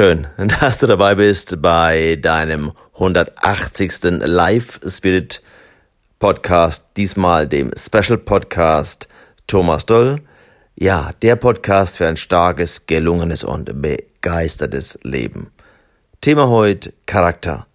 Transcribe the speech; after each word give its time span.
Schön, 0.00 0.28
dass 0.60 0.78
du 0.78 0.86
dabei 0.86 1.14
bist 1.14 1.60
bei 1.60 2.16
deinem 2.16 2.72
180. 2.94 4.00
Live 4.24 4.80
Spirit 4.86 5.42
Podcast, 6.18 6.86
diesmal 6.96 7.46
dem 7.46 7.70
Special 7.76 8.16
Podcast 8.16 9.08
Thomas 9.46 9.84
Doll. 9.84 10.22
Ja, 10.74 11.10
der 11.20 11.36
Podcast 11.36 11.98
für 11.98 12.06
ein 12.06 12.16
starkes, 12.16 12.86
gelungenes 12.86 13.44
und 13.44 13.82
begeistertes 13.82 14.98
Leben. 15.02 15.50
Thema 16.22 16.48
heute 16.48 16.94
Charakter. 17.04 17.66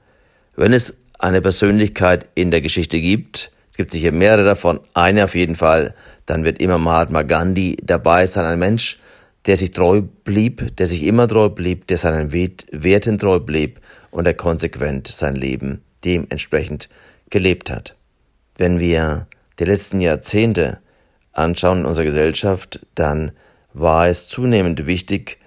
Wenn 0.55 0.73
es 0.73 0.97
eine 1.19 1.41
Persönlichkeit 1.41 2.25
in 2.33 2.49
der 2.49 2.61
Geschichte 2.61 2.99
gibt, 2.99 3.51
es 3.69 3.77
gibt 3.77 3.91
sicher 3.91 4.11
mehrere 4.11 4.45
davon, 4.45 4.79
eine 4.95 5.25
auf 5.25 5.35
jeden 5.35 5.55
Fall, 5.55 5.93
dann 6.25 6.43
wird 6.43 6.59
immer 6.59 6.79
Mahatma 6.79 7.21
Gandhi 7.21 7.77
dabei 7.83 8.25
sein, 8.25 8.45
ein 8.45 8.57
Mensch, 8.57 8.97
der 9.45 9.57
sich 9.57 9.71
treu 9.71 10.01
blieb, 10.01 10.75
der 10.77 10.87
sich 10.87 11.03
immer 11.03 11.27
treu 11.27 11.49
blieb, 11.49 11.87
der 11.87 11.97
seinen 11.97 12.31
Werten 12.33 13.17
treu 13.19 13.39
blieb 13.39 13.79
und 14.11 14.25
der 14.25 14.33
konsequent 14.33 15.07
sein 15.07 15.35
Leben 15.35 15.81
dementsprechend 16.03 16.89
gelebt 17.29 17.69
hat. 17.69 17.95
Wenn 18.57 18.79
wir 18.79 19.27
die 19.59 19.65
letzten 19.65 20.01
Jahrzehnte 20.01 20.79
anschauen 21.33 21.79
in 21.79 21.85
unserer 21.85 22.05
Gesellschaft, 22.05 22.85
dann 22.95 23.31
war 23.73 24.07
es 24.07 24.27
zunehmend 24.27 24.85
wichtig 24.87 25.37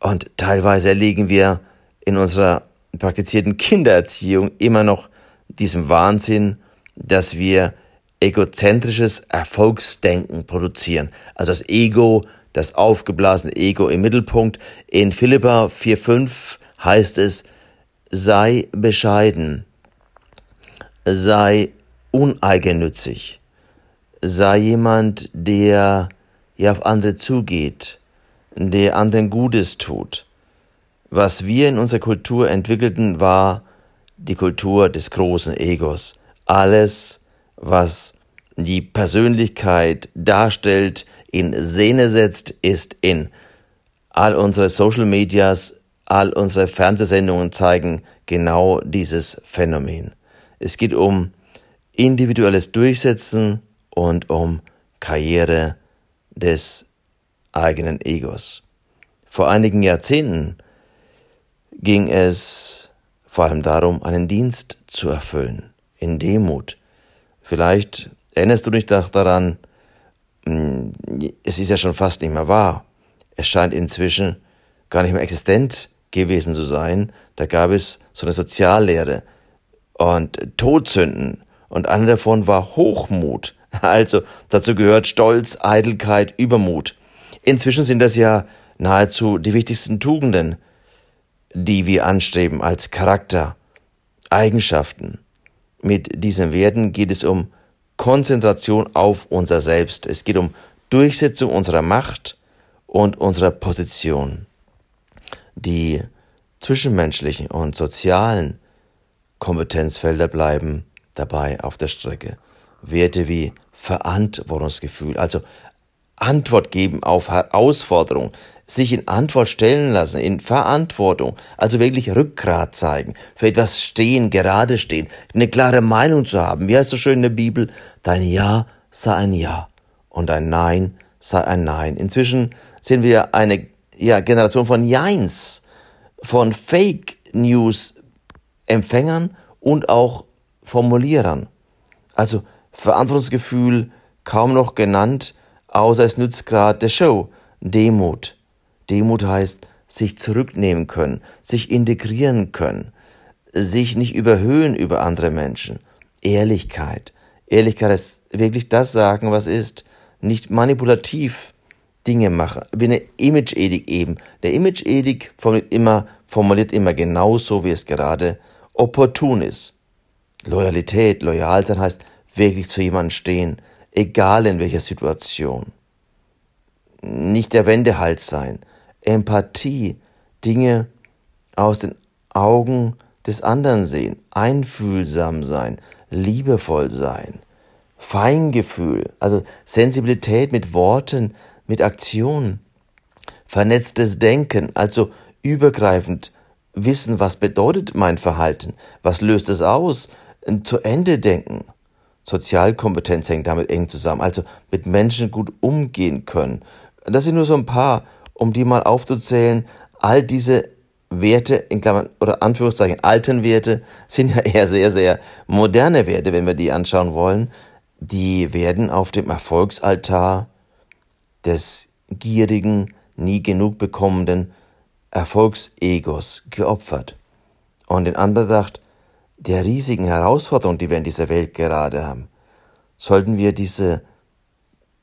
und 0.00 0.30
teilweise 0.36 0.90
erliegen 0.90 1.28
wir 1.28 1.60
in 2.00 2.16
unserer 2.16 2.62
praktizierten 2.98 3.56
Kindererziehung 3.56 4.52
immer 4.58 4.84
noch 4.84 5.10
diesem 5.48 5.88
Wahnsinn, 5.88 6.56
dass 6.96 7.36
wir 7.36 7.74
egozentrisches 8.20 9.20
Erfolgsdenken 9.20 10.46
produzieren. 10.46 11.10
Also 11.34 11.50
das 11.52 11.68
Ego 11.68 12.24
das 12.52 12.74
aufgeblasene 12.74 13.56
Ego 13.56 13.88
im 13.88 14.00
Mittelpunkt. 14.00 14.58
In 14.86 15.12
Philippa 15.12 15.66
4.5 15.66 16.58
heißt 16.82 17.18
es, 17.18 17.44
sei 18.10 18.68
bescheiden, 18.72 19.64
sei 21.04 21.70
uneigennützig, 22.10 23.40
sei 24.22 24.58
jemand, 24.58 25.30
der 25.32 26.08
ja 26.56 26.72
auf 26.72 26.84
andere 26.84 27.14
zugeht, 27.16 27.98
der 28.56 28.96
anderen 28.96 29.30
Gutes 29.30 29.78
tut. 29.78 30.26
Was 31.10 31.46
wir 31.46 31.68
in 31.68 31.78
unserer 31.78 32.00
Kultur 32.00 32.50
entwickelten, 32.50 33.20
war 33.20 33.62
die 34.16 34.34
Kultur 34.34 34.88
des 34.88 35.10
großen 35.10 35.56
Egos. 35.56 36.14
Alles, 36.44 37.20
was 37.56 38.14
die 38.56 38.82
Persönlichkeit 38.82 40.08
darstellt, 40.14 41.06
in 41.30 41.54
Szene 41.64 42.08
setzt, 42.08 42.54
ist 42.62 42.96
in. 43.00 43.28
All 44.10 44.34
unsere 44.34 44.68
Social 44.68 45.04
Medias, 45.04 45.74
all 46.06 46.32
unsere 46.32 46.66
Fernsehsendungen 46.66 47.52
zeigen 47.52 48.02
genau 48.26 48.80
dieses 48.80 49.40
Phänomen. 49.44 50.12
Es 50.58 50.76
geht 50.76 50.94
um 50.94 51.32
individuelles 51.94 52.72
Durchsetzen 52.72 53.60
und 53.90 54.30
um 54.30 54.60
Karriere 55.00 55.76
des 56.34 56.86
eigenen 57.52 58.00
Egos. 58.00 58.62
Vor 59.28 59.50
einigen 59.50 59.82
Jahrzehnten 59.82 60.56
ging 61.72 62.08
es 62.08 62.90
vor 63.28 63.44
allem 63.44 63.62
darum, 63.62 64.02
einen 64.02 64.26
Dienst 64.26 64.78
zu 64.86 65.10
erfüllen, 65.10 65.70
in 65.96 66.18
Demut. 66.18 66.76
Vielleicht 67.42 68.10
erinnerst 68.34 68.66
du 68.66 68.70
dich 68.70 68.86
daran, 68.86 69.58
es 71.44 71.58
ist 71.58 71.70
ja 71.70 71.76
schon 71.76 71.94
fast 71.94 72.22
nicht 72.22 72.32
mehr 72.32 72.48
wahr. 72.48 72.84
Es 73.36 73.46
scheint 73.46 73.74
inzwischen 73.74 74.36
gar 74.90 75.02
nicht 75.02 75.12
mehr 75.12 75.22
existent 75.22 75.90
gewesen 76.10 76.54
zu 76.54 76.64
sein. 76.64 77.12
Da 77.36 77.46
gab 77.46 77.70
es 77.70 77.98
so 78.12 78.26
eine 78.26 78.32
Soziallehre 78.32 79.22
und 79.94 80.56
Todsünden 80.56 81.44
und 81.68 81.88
eine 81.88 82.06
davon 82.06 82.46
war 82.46 82.76
Hochmut. 82.76 83.54
Also 83.82 84.22
dazu 84.48 84.74
gehört 84.74 85.06
Stolz, 85.06 85.58
Eitelkeit, 85.60 86.32
Übermut. 86.38 86.96
Inzwischen 87.42 87.84
sind 87.84 87.98
das 87.98 88.16
ja 88.16 88.46
nahezu 88.78 89.36
die 89.36 89.52
wichtigsten 89.52 90.00
Tugenden, 90.00 90.56
die 91.52 91.86
wir 91.86 92.06
anstreben 92.06 92.62
als 92.62 92.90
Charakter, 92.90 93.56
Eigenschaften. 94.30 95.18
Mit 95.82 96.24
diesen 96.24 96.52
Werten 96.52 96.92
geht 96.92 97.10
es 97.10 97.24
um 97.24 97.48
Konzentration 97.98 98.88
auf 98.94 99.26
unser 99.28 99.60
Selbst. 99.60 100.06
Es 100.06 100.24
geht 100.24 100.38
um 100.38 100.54
Durchsetzung 100.88 101.50
unserer 101.50 101.82
Macht 101.82 102.38
und 102.86 103.18
unserer 103.18 103.50
Position. 103.50 104.46
Die 105.56 106.02
zwischenmenschlichen 106.60 107.48
und 107.48 107.76
sozialen 107.76 108.60
Kompetenzfelder 109.40 110.28
bleiben 110.28 110.86
dabei 111.14 111.60
auf 111.60 111.76
der 111.76 111.88
Strecke. 111.88 112.38
Werte 112.82 113.28
wie 113.28 113.52
Verantwortungsgefühl, 113.72 115.18
also 115.18 115.40
Antwort 116.16 116.70
geben 116.70 117.02
auf 117.02 117.28
Herausforderungen, 117.28 118.32
sich 118.68 118.92
in 118.92 119.08
Antwort 119.08 119.48
stellen 119.48 119.92
lassen, 119.92 120.20
in 120.20 120.40
Verantwortung, 120.40 121.36
also 121.56 121.80
wirklich 121.80 122.14
Rückgrat 122.14 122.76
zeigen, 122.76 123.14
für 123.34 123.48
etwas 123.48 123.82
stehen, 123.82 124.30
gerade 124.30 124.76
stehen, 124.76 125.08
eine 125.34 125.48
klare 125.48 125.80
Meinung 125.80 126.26
zu 126.26 126.40
haben. 126.40 126.68
Wie 126.68 126.76
heißt 126.76 126.90
so 126.90 126.96
schön 126.96 127.14
in 127.14 127.22
der 127.22 127.28
Bibel? 127.30 127.70
Dein 128.02 128.22
Ja 128.22 128.66
sei 128.90 129.14
ein 129.14 129.32
Ja 129.32 129.68
und 130.10 130.30
ein 130.30 130.50
Nein 130.50 130.98
sei 131.18 131.42
ein 131.42 131.64
Nein. 131.64 131.96
Inzwischen 131.96 132.54
sind 132.80 133.02
wir 133.02 133.34
eine 133.34 133.66
ja, 133.96 134.20
Generation 134.20 134.66
von 134.66 134.84
Jeins, 134.84 135.62
von 136.22 136.52
Fake 136.52 137.16
News 137.32 137.94
Empfängern 138.66 139.34
und 139.60 139.88
auch 139.88 140.24
Formulierern. 140.62 141.48
Also 142.14 142.42
Verantwortungsgefühl 142.72 143.90
kaum 144.24 144.52
noch 144.52 144.74
genannt, 144.74 145.34
außer 145.68 146.04
es 146.04 146.18
nützt 146.18 146.44
gerade 146.44 146.80
der 146.80 146.90
Show. 146.90 147.30
Demut. 147.60 148.37
Demut 148.90 149.24
heißt, 149.24 149.60
sich 149.86 150.18
zurücknehmen 150.18 150.86
können, 150.86 151.22
sich 151.42 151.70
integrieren 151.70 152.52
können, 152.52 152.92
sich 153.52 153.96
nicht 153.96 154.14
überhöhen 154.14 154.76
über 154.76 155.02
andere 155.02 155.30
Menschen. 155.30 155.78
Ehrlichkeit. 156.20 157.12
Ehrlichkeit 157.46 157.90
ist 157.92 158.22
wirklich 158.30 158.68
das 158.68 158.92
sagen, 158.92 159.30
was 159.30 159.46
ist. 159.46 159.84
Nicht 160.20 160.50
manipulativ 160.50 161.54
Dinge 162.06 162.30
machen. 162.30 162.62
Wie 162.74 162.86
eine 162.86 163.02
Image-Edik 163.16 163.88
eben. 163.88 164.16
Der 164.42 164.52
Image-Edik 164.52 165.32
formuliert 165.38 165.72
immer, 165.72 166.06
formuliert 166.26 166.72
immer 166.72 166.94
genauso, 166.94 167.64
wie 167.64 167.70
es 167.70 167.86
gerade 167.86 168.38
opportun 168.74 169.42
ist. 169.42 169.74
Loyalität, 170.46 171.22
loyal 171.22 171.66
sein 171.66 171.78
heißt 171.78 172.04
wirklich 172.34 172.68
zu 172.68 172.82
jemandem 172.82 173.10
stehen, 173.10 173.60
egal 173.92 174.46
in 174.46 174.58
welcher 174.58 174.80
Situation. 174.80 175.66
Nicht 177.02 177.52
der 177.52 177.66
Wendehals 177.66 178.26
sein, 178.26 178.60
Empathie, 179.08 179.96
Dinge 180.44 180.86
aus 181.56 181.80
den 181.80 181.94
Augen 182.32 182.94
des 183.26 183.42
anderen 183.42 183.86
sehen, 183.86 184.16
einfühlsam 184.30 185.42
sein, 185.42 185.80
liebevoll 186.10 186.90
sein, 186.90 187.40
Feingefühl, 187.96 189.10
also 189.18 189.42
Sensibilität 189.64 190.52
mit 190.52 190.72
Worten, 190.72 191.34
mit 191.66 191.82
Aktionen, 191.82 192.60
vernetztes 193.46 194.18
Denken, 194.18 194.70
also 194.74 195.10
übergreifend 195.42 196.32
wissen, 196.74 197.18
was 197.18 197.36
bedeutet 197.36 197.94
mein 197.94 198.18
Verhalten, 198.18 198.74
was 199.02 199.20
löst 199.20 199.48
es 199.48 199.62
aus, 199.62 200.08
zu 200.64 200.78
Ende 200.80 201.18
denken. 201.18 201.64
Sozialkompetenz 202.22 203.28
hängt 203.30 203.46
damit 203.46 203.70
eng 203.70 203.88
zusammen, 203.88 204.20
also 204.20 204.42
mit 204.70 204.86
Menschen 204.86 205.30
gut 205.30 205.50
umgehen 205.60 206.26
können. 206.26 206.62
Das 207.04 207.24
sind 207.24 207.36
nur 207.36 207.46
so 207.46 207.54
ein 207.54 207.66
paar 207.66 208.04
um 208.38 208.52
die 208.52 208.64
mal 208.64 208.82
aufzuzählen, 208.82 209.66
all 209.98 210.22
diese 210.22 210.70
Werte, 211.10 211.56
in 211.56 211.80
Klammern 211.80 212.08
oder 212.20 212.42
Anführungszeichen 212.42 213.02
alten 213.02 213.42
Werte, 213.42 213.82
sind 214.06 214.34
ja 214.34 214.42
eher 214.42 214.66
sehr, 214.66 214.90
sehr 214.90 215.20
moderne 215.46 216.06
Werte, 216.06 216.32
wenn 216.32 216.46
wir 216.46 216.54
die 216.54 216.72
anschauen 216.72 217.12
wollen. 217.12 217.50
Die 218.00 218.52
werden 218.52 218.90
auf 218.90 219.10
dem 219.10 219.28
Erfolgsaltar 219.28 220.48
des 221.44 221.88
gierigen, 222.10 222.94
nie 223.16 223.42
genug 223.42 223.78
bekommenden 223.78 224.52
Erfolgsegos 225.10 226.44
geopfert. 226.50 227.16
Und 227.86 228.06
in 228.06 228.16
Anbetracht 228.16 228.80
der 229.38 229.64
riesigen 229.64 230.06
Herausforderungen, 230.06 230.78
die 230.78 230.90
wir 230.90 230.98
in 230.98 231.04
dieser 231.04 231.28
Welt 231.28 231.54
gerade 231.54 232.06
haben, 232.06 232.28
sollten 232.96 233.38
wir 233.38 233.52
diese 233.52 234.02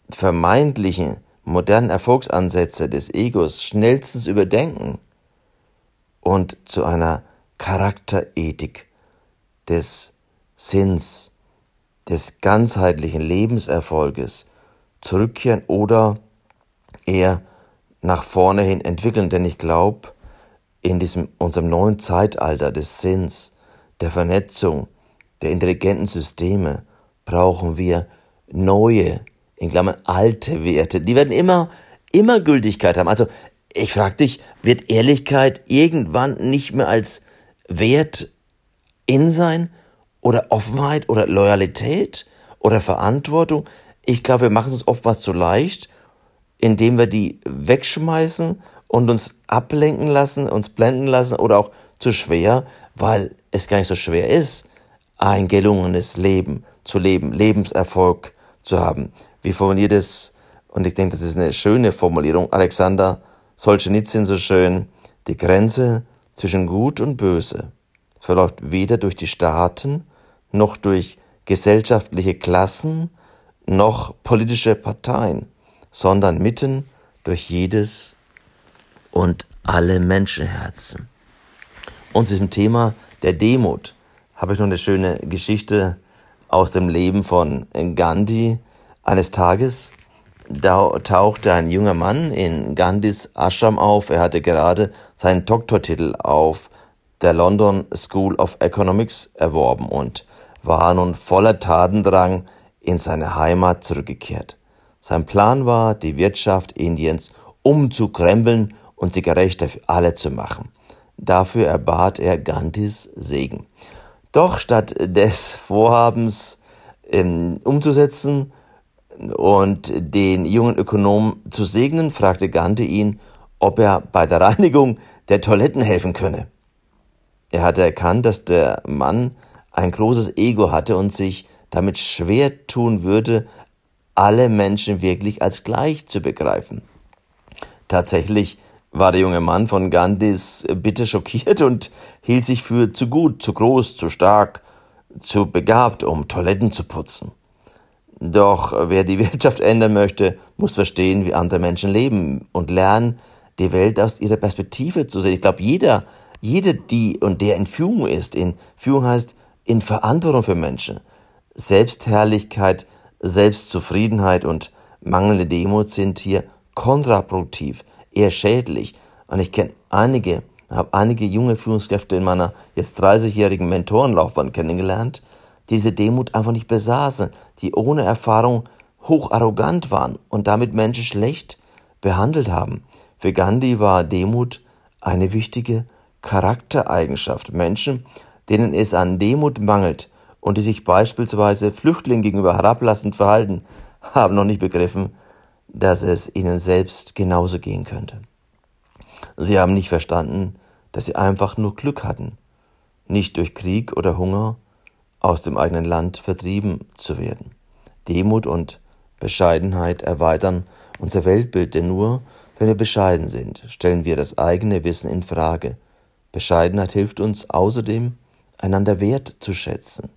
vermeintlichen 0.10 1.18
modernen 1.46 1.90
Erfolgsansätze 1.90 2.90
des 2.90 3.14
Egos 3.14 3.64
schnellstens 3.64 4.28
überdenken 4.28 5.00
und 6.20 6.58
zu 6.66 6.84
einer 6.84 7.24
Charakterethik 7.58 8.88
des 9.70 10.14
Sinns, 10.56 11.32
des 12.10 12.40
ganzheitlichen 12.42 13.22
Lebenserfolges 13.22 14.48
zurückkehren 15.02 15.64
oder 15.68 16.18
eher 17.06 17.42
nach 18.02 18.24
vorne 18.24 18.64
hin 18.64 18.82
entwickeln. 18.82 19.30
Denn 19.30 19.46
ich 19.46 19.58
glaube, 19.58 20.10
in 20.82 21.00
diesem 21.00 21.30
unserem 21.38 21.70
neuen 21.70 22.00
Zeitalter 22.00 22.72
des 22.72 23.02
Sinns, 23.02 23.54
der 24.02 24.12
Vernetzung, 24.12 24.88
der 25.42 25.52
intelligenten 25.52 26.06
Systeme 26.06 26.84
brauchen 27.24 27.78
wir 27.78 28.08
neue, 28.48 29.22
in 29.57 29.69
Klammern 29.69 29.98
alte 30.04 30.63
Werte. 30.63 31.02
Die 31.02 31.16
werden 31.16 31.31
immer, 31.31 31.69
immer 32.12 32.40
Gültigkeit 32.40 32.98
haben. 32.98 33.07
Also 33.07 33.28
ich 33.74 33.94
frage 33.94 34.16
dich, 34.16 34.40
wird 34.62 34.90
Ehrlichkeit 34.90 35.62
irgendwann 35.68 36.36
nicht 36.36 36.74
mehr 36.74 36.88
als 36.88 37.22
Wert 37.68 38.30
in 39.06 39.30
sein? 39.30 39.69
Oder 40.22 40.48
Offenheit 40.50 41.07
oder 41.07 41.28
Loyalität 41.28 42.25
oder 42.60 42.81
Verantwortung? 42.81 43.66
Ich 44.06 44.24
glaube, 44.24 44.44
wir 44.44 44.50
machen 44.50 44.74
es 44.74 44.88
oftmals 44.88 45.19
zu 45.19 45.34
leicht, 45.34 45.90
indem 46.58 46.98
wir 46.98 47.06
die 47.06 47.40
wegschmeißen 47.46 48.62
und 48.88 49.10
uns 49.10 49.40
ablenken 49.46 50.08
lassen, 50.08 50.50
uns 50.50 50.69
blenden 50.69 51.08
lassen 51.08 51.36
oder 51.36 51.60
auch 51.60 51.72
zu 52.00 52.12
schwer, 52.12 52.66
weil 52.96 53.36
es 53.51 53.68
gar 53.68 53.78
nicht 53.78 53.88
so 53.88 53.96
schwer 53.96 54.30
ist, 54.30 54.68
ein 55.18 55.48
gelungenes 55.48 56.18
Leben 56.18 56.63
zu 56.84 57.00
leben, 57.00 57.31
Lebenserfolg 57.31 58.34
zu 58.63 58.80
haben. 58.80 59.12
Wie 59.46 59.54
formuliert 59.54 59.92
es, 59.92 60.34
und 60.70 60.88
ich 60.88 60.96
denke, 60.96 61.12
das 61.12 61.22
ist 61.22 61.38
eine 61.38 61.54
schöne 61.54 61.92
Formulierung, 61.92 62.52
Alexander 62.52 63.22
Solzhenitsyn 63.56 64.26
so 64.26 64.38
schön, 64.38 64.88
die 65.28 65.38
Grenze 65.38 66.02
zwischen 66.34 66.66
Gut 66.66 67.00
und 67.00 67.16
Böse 67.16 67.72
verläuft 68.20 68.72
weder 68.72 68.98
durch 68.98 69.16
die 69.16 69.28
Staaten 69.28 70.04
noch 70.52 70.78
durch 70.78 71.20
gesellschaftliche 71.46 72.34
Klassen 72.34 73.12
noch 73.68 74.16
politische 74.24 74.74
Parteien, 74.74 75.46
sondern 75.92 76.40
mitten 76.40 76.90
durch 77.24 77.48
jedes 77.52 78.16
und 79.12 79.46
alle 79.62 80.00
Menschenherzen. 80.00 81.08
Und 82.14 82.28
zu 82.28 82.34
diesem 82.34 82.50
Thema 82.50 82.96
der 83.22 83.34
Demut 83.34 83.94
habe 84.34 84.54
ich 84.54 84.60
noch 84.60 84.66
eine 84.66 84.80
schöne 84.80 85.20
Geschichte 85.20 85.98
aus 86.48 86.72
dem 86.72 86.90
Leben 86.90 87.24
von 87.24 87.68
Gandhi. 87.94 88.58
Eines 89.06 89.30
Tages 89.30 89.92
tauchte 91.04 91.54
ein 91.54 91.69
junger 91.69 91.94
Mann 91.94 92.31
in 92.31 92.74
Gandhis 92.74 93.31
Ashram 93.36 93.78
auf. 93.78 94.10
Er 94.10 94.19
hatte 94.19 94.42
gerade 94.42 94.92
seinen 95.16 95.46
Doktortitel 95.46 96.16
auf 96.18 96.72
der 97.22 97.34
London 97.34 97.86
School 97.94 98.34
of 98.36 98.57
Economics 98.60 99.30
erworben 99.36 99.88
und 99.90 100.25
war 100.63 100.92
nun 100.96 101.13
voller 101.13 101.60
Tatendrang 101.60 102.46
in 102.81 102.98
seine 102.98 103.36
Heimat 103.36 103.84
zurückgekehrt. 103.84 104.57
Sein 105.00 105.28
Plan 105.28 105.68
war, 105.68 105.94
die 105.94 106.18
Wirtschaft 106.18 106.72
Indiens 106.72 107.31
umzukrempeln 107.62 108.74
und 108.96 109.13
sie 109.13 109.22
gerechter 109.22 109.69
für 109.69 109.81
alle 109.86 110.16
zu 110.16 110.31
machen. 110.31 110.69
Dafür 111.18 111.68
erbat 111.68 112.18
er 112.18 112.40
Gandhis 112.40 113.04
Segen. 113.16 113.68
Doch 114.31 114.58
statt 114.58 114.96
des 115.00 115.56
Vorhabens 115.56 116.58
ähm, 117.08 117.60
umzusetzen, 117.63 118.51
und 119.36 119.92
den 119.96 120.46
jungen 120.46 120.78
Ökonomen 120.78 121.42
zu 121.50 121.66
segnen, 121.66 122.12
fragte 122.12 122.50
Gandhi 122.50 122.86
ihn, 122.86 123.20
ob 123.60 123.80
er 123.80 124.02
bei 124.02 124.26
der 124.26 124.42
Reinigung 124.42 125.00
der 125.30 125.42
Toiletten 125.42 125.82
helfen 125.82 126.14
könne. 126.14 126.48
Er 127.52 127.64
hatte 127.64 127.84
erkannt, 127.84 128.26
dass 128.26 128.46
der 128.46 128.82
Mann 128.86 129.32
ein 129.72 129.92
großes 129.92 130.38
Ego 130.38 130.72
hatte 130.72 130.98
und 130.98 131.12
sich 131.12 131.48
damit 131.70 131.98
schwer 131.98 132.68
tun 132.68 133.04
würde, 133.04 133.48
alle 134.14 134.50
Menschen 134.50 135.02
wirklich 135.02 135.42
als 135.42 135.64
gleich 135.64 136.08
zu 136.08 136.22
begreifen. 136.22 136.82
Tatsächlich 137.88 138.58
war 138.92 139.12
der 139.12 139.22
junge 139.22 139.42
Mann 139.42 139.68
von 139.68 139.90
Gandhis 139.90 140.66
Bitte 140.74 141.06
schockiert 141.06 141.62
und 141.62 141.92
hielt 142.22 142.46
sich 142.46 142.64
für 142.64 142.94
zu 142.94 143.08
gut, 143.08 143.42
zu 143.42 143.54
groß, 143.54 143.98
zu 143.98 144.10
stark, 144.10 144.62
zu 145.20 145.46
begabt, 145.46 146.04
um 146.04 146.28
Toiletten 146.28 146.72
zu 146.72 146.86
putzen. 146.86 147.32
Doch 148.31 148.74
wer 148.89 149.04
die 149.04 149.19
Wirtschaft 149.31 149.60
ändern 149.60 149.94
möchte, 149.94 150.38
muss 150.57 150.75
verstehen, 150.75 151.25
wie 151.25 151.33
andere 151.33 151.60
Menschen 151.60 151.92
leben 151.92 152.48
und 152.51 152.72
lernen, 152.72 153.19
die 153.60 153.72
Welt 153.72 154.00
aus 154.00 154.19
ihrer 154.19 154.38
Perspektive 154.38 155.07
zu 155.07 155.19
sehen. 155.19 155.33
Ich 155.33 155.42
glaube, 155.42 155.63
jeder, 155.63 156.04
jede, 156.42 156.74
die 156.74 157.18
und 157.19 157.42
der 157.42 157.56
in 157.56 157.66
Führung 157.66 158.07
ist, 158.07 158.36
in 158.36 158.56
Führung 158.75 159.06
heißt 159.06 159.36
in 159.63 159.81
Verantwortung 159.81 160.44
für 160.44 160.56
Menschen. 160.56 161.00
Selbstherrlichkeit, 161.56 162.86
Selbstzufriedenheit 163.19 164.45
und 164.45 164.72
mangelnde 165.01 165.45
Demut 165.45 165.89
sind 165.89 166.19
hier 166.19 166.44
kontraproduktiv, 166.75 167.83
eher 168.12 168.30
schädlich. 168.30 168.94
Und 169.27 169.39
ich 169.39 169.51
kenne 169.51 169.72
einige, 169.89 170.44
habe 170.69 170.94
einige 170.94 171.25
junge 171.25 171.56
Führungskräfte 171.56 172.18
in 172.18 172.24
meiner 172.24 172.54
jetzt 172.75 173.01
30-jährigen 173.01 173.68
Mentorenlaufbahn 173.69 174.51
kennengelernt, 174.51 175.24
diese 175.70 175.92
Demut 175.92 176.36
einfach 176.36 176.52
nicht 176.52 176.68
besaßen, 176.68 177.30
die 177.60 177.74
ohne 177.74 178.04
Erfahrung 178.04 178.64
hoch 179.04 179.32
arrogant 179.32 179.92
waren 179.92 180.18
und 180.30 180.48
damit 180.48 180.74
Menschen 180.74 181.04
schlecht 181.04 181.58
behandelt 182.02 182.50
haben. 182.50 182.84
Für 183.18 183.34
Gandhi 183.34 183.80
war 183.80 184.04
Demut 184.04 184.62
eine 185.02 185.34
wichtige 185.34 185.86
Charaktereigenschaft. 186.22 187.54
Menschen, 187.54 188.06
denen 188.50 188.74
es 188.74 188.94
an 188.94 189.20
Demut 189.20 189.60
mangelt 189.60 190.10
und 190.40 190.58
die 190.58 190.62
sich 190.62 190.84
beispielsweise 190.84 191.72
Flüchtlingen 191.72 192.22
gegenüber 192.22 192.56
herablassend 192.56 193.16
verhalten, 193.16 193.64
haben 194.02 194.36
noch 194.36 194.44
nicht 194.44 194.60
begriffen, 194.60 195.14
dass 195.68 196.04
es 196.04 196.34
ihnen 196.36 196.60
selbst 196.60 197.16
genauso 197.16 197.60
gehen 197.60 197.84
könnte. 197.84 198.22
Sie 199.38 199.60
haben 199.60 199.74
nicht 199.74 199.90
verstanden, 199.90 200.56
dass 200.92 201.06
sie 201.06 201.16
einfach 201.16 201.58
nur 201.58 201.76
Glück 201.76 202.04
hatten, 202.04 202.38
nicht 203.08 203.38
durch 203.38 203.54
Krieg 203.54 203.98
oder 203.98 204.18
Hunger, 204.18 204.58
aus 205.25 205.42
dem 205.42 205.57
eigenen 205.57 205.86
Land 205.86 206.18
vertrieben 206.18 206.81
zu 206.94 207.18
werden. 207.18 207.51
Demut 208.07 208.45
und 208.45 208.80
Bescheidenheit 209.19 210.04
erweitern 210.04 210.68
unser 211.00 211.25
Weltbild, 211.25 211.74
denn 211.74 211.88
nur 211.88 212.22
wenn 212.60 212.68
wir 212.68 212.75
bescheiden 212.75 213.27
sind, 213.27 213.63
stellen 213.68 214.06
wir 214.06 214.16
das 214.18 214.38
eigene 214.38 214.83
Wissen 214.83 215.10
in 215.10 215.24
Frage. 215.24 215.77
Bescheidenheit 216.31 216.92
hilft 216.92 217.19
uns 217.19 217.50
außerdem, 217.50 218.13
einander 218.60 219.00
wert 219.00 219.27
zu 219.27 219.54
schätzen. 219.54 220.10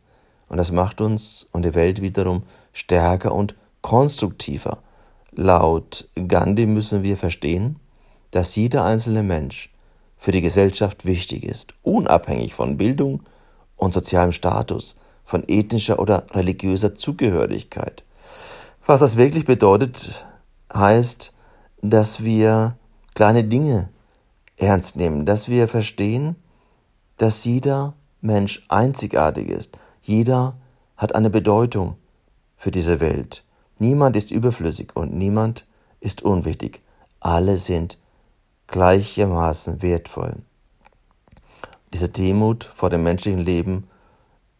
Und 0.50 0.58
das 0.58 0.72
macht 0.72 1.00
uns 1.00 1.49
und 1.52 1.64
die 1.64 1.75
Welt 1.75 2.02
wiederum 2.02 2.43
stärker 2.75 3.32
und 3.32 3.55
konstruktiver. 3.81 4.78
Laut 5.32 6.06
Gandhi 6.28 6.66
müssen 6.66 7.02
wir 7.02 7.16
verstehen, 7.16 7.81
dass 8.31 8.56
jeder 8.56 8.84
einzelne 8.84 9.22
Mensch 9.22 9.70
für 10.19 10.32
die 10.32 10.43
Gesellschaft 10.43 11.06
wichtig 11.06 11.44
ist, 11.44 11.72
unabhängig 11.82 12.53
von 12.53 12.77
Bildung, 12.77 13.22
und 13.79 13.94
sozialem 13.94 14.32
Status, 14.32 14.97
von 15.25 15.44
ethnischer 15.47 15.99
oder 15.99 16.27
religiöser 16.32 16.94
Zugehörigkeit. 16.94 18.05
Was 18.85 19.01
das 19.01 19.17
wirklich 19.17 19.47
bedeutet, 19.47 20.27
heißt, 20.73 21.32
dass 21.82 22.25
wir 22.25 22.77
kleine 23.15 23.44
Dinge 23.44 23.89
ernst 24.56 24.97
nehmen, 24.97 25.25
dass 25.25 25.49
wir 25.49 25.69
verstehen, 25.69 26.37
dass 27.17 27.44
jeder 27.44 27.94
Mensch 28.20 28.65
einzigartig 28.69 29.49
ist. 29.49 29.77
Jeder 30.03 30.56
hat 30.97 31.15
eine 31.15 31.31
Bedeutung 31.31 31.97
für 32.56 32.70
diese 32.70 33.01
Welt. 33.01 33.44
Niemand 33.79 34.17
ist 34.17 34.31
überflüssig 34.31 34.97
und 34.97 35.15
niemand 35.15 35.67
ist 36.01 36.23
unwichtig. 36.23 36.82
Alle 37.20 37.58
sind 37.58 37.99
gleichermaßen 38.67 39.82
wertvoll. 39.82 40.37
Diese 41.98 42.10
Demut 42.10 42.62
vor 42.62 42.90
dem 42.90 43.02
menschlichen 43.02 43.40
Leben 43.40 43.88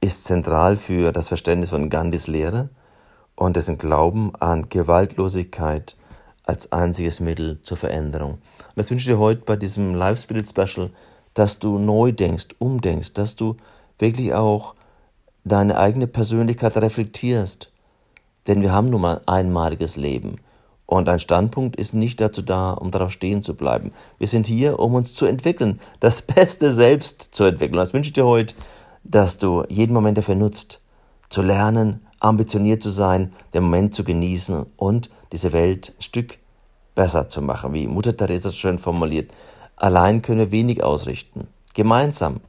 ist 0.00 0.25
zentral 0.25 0.76
für 0.76 1.12
das 1.12 1.28
Verständnis 1.28 1.71
von 1.71 1.88
Gandhis 1.88 2.26
Lehre 2.26 2.68
und 3.37 3.54
dessen 3.54 3.78
Glauben 3.78 4.35
an 4.35 4.68
Gewaltlosigkeit 4.68 5.95
als 6.42 6.73
einziges 6.73 7.21
Mittel 7.21 7.62
zur 7.62 7.76
Veränderung. 7.76 8.33
Und 8.33 8.40
das 8.75 8.90
wünsche 8.90 9.02
ich 9.02 9.14
dir 9.14 9.21
heute 9.21 9.42
bei 9.42 9.54
diesem 9.54 9.95
Live 9.95 10.21
Spirit 10.21 10.47
Special, 10.47 10.90
dass 11.35 11.61
du 11.61 11.78
neu 11.78 12.11
denkst, 12.11 12.57
umdenkst, 12.59 13.14
dass 13.14 13.37
du 13.37 13.57
wirklich 14.00 14.35
auch 14.35 14.75
deine 15.45 15.78
eigene 15.78 16.09
Persönlichkeit 16.09 16.76
reflektierst. 16.76 17.71
Denn 18.49 18.62
wir 18.62 18.73
haben 18.73 18.90
nun 18.90 19.02
mal 19.02 19.21
ein 19.26 19.47
einmaliges 19.47 19.95
Leben. 19.95 20.40
Und 20.88 21.07
ein 21.11 21.18
Standpunkt 21.18 21.76
ist 21.76 21.92
nicht 21.92 22.18
dazu 22.18 22.40
da, 22.40 22.71
um 22.71 22.90
darauf 22.90 23.12
stehen 23.12 23.42
zu 23.42 23.54
bleiben. 23.54 23.92
Wir 24.16 24.26
sind 24.26 24.47
hier, 24.47 24.78
um 24.78 24.95
uns 24.95 25.12
zu 25.12 25.26
entwickeln, 25.26 25.78
das 26.00 26.23
Beste 26.35 26.73
selbst 26.73 27.35
zu 27.35 27.45
entwickeln. 27.45 27.76
Das 27.76 27.92
wünsche 27.92 28.09
ich 28.09 28.14
dir 28.14 28.25
heute, 28.25 28.54
dass 29.04 29.37
du 29.37 29.64
jeden 29.68 29.92
Moment 29.92 30.16
dafür 30.16 30.35
nutzt, 30.35 30.80
zu 31.28 31.42
lernen, 31.42 32.07
ambitioniert 32.21 32.83
zu 32.83 32.88
sein, 32.88 33.33
den 33.52 33.64
Moment 33.64 33.95
zu 33.95 34.02
genießen 34.02 34.64
und 34.76 35.11
diese 35.30 35.52
Welt 35.52 35.92
ein 35.99 36.02
Stück 36.02 36.38
besser 36.95 37.28
zu 37.28 37.42
machen, 37.42 37.75
wie 37.75 37.87
Mutter 37.87 38.16
Teresa 38.16 38.50
schön 38.50 38.78
formuliert. 38.78 39.30
Allein 39.76 40.23
können 40.23 40.38
wir 40.38 40.52
wenig 40.52 40.83
ausrichten. 40.83 41.49
Gemeinsam 41.75 42.40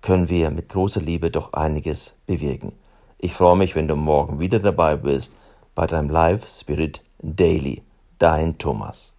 können 0.00 0.30
wir 0.30 0.50
mit 0.50 0.70
großer 0.70 1.02
Liebe 1.02 1.30
doch 1.30 1.52
einiges 1.52 2.14
bewirken. 2.24 2.72
Ich 3.18 3.34
freue 3.34 3.58
mich, 3.58 3.74
wenn 3.74 3.86
du 3.86 3.96
morgen 3.96 4.40
wieder 4.40 4.60
dabei 4.60 4.96
bist 4.96 5.34
bei 5.74 5.86
deinem 5.86 6.08
Live 6.08 6.48
Spirit 6.48 7.02
Daily. 7.22 7.82
Dein 8.18 8.58
Thomas. 8.58 9.14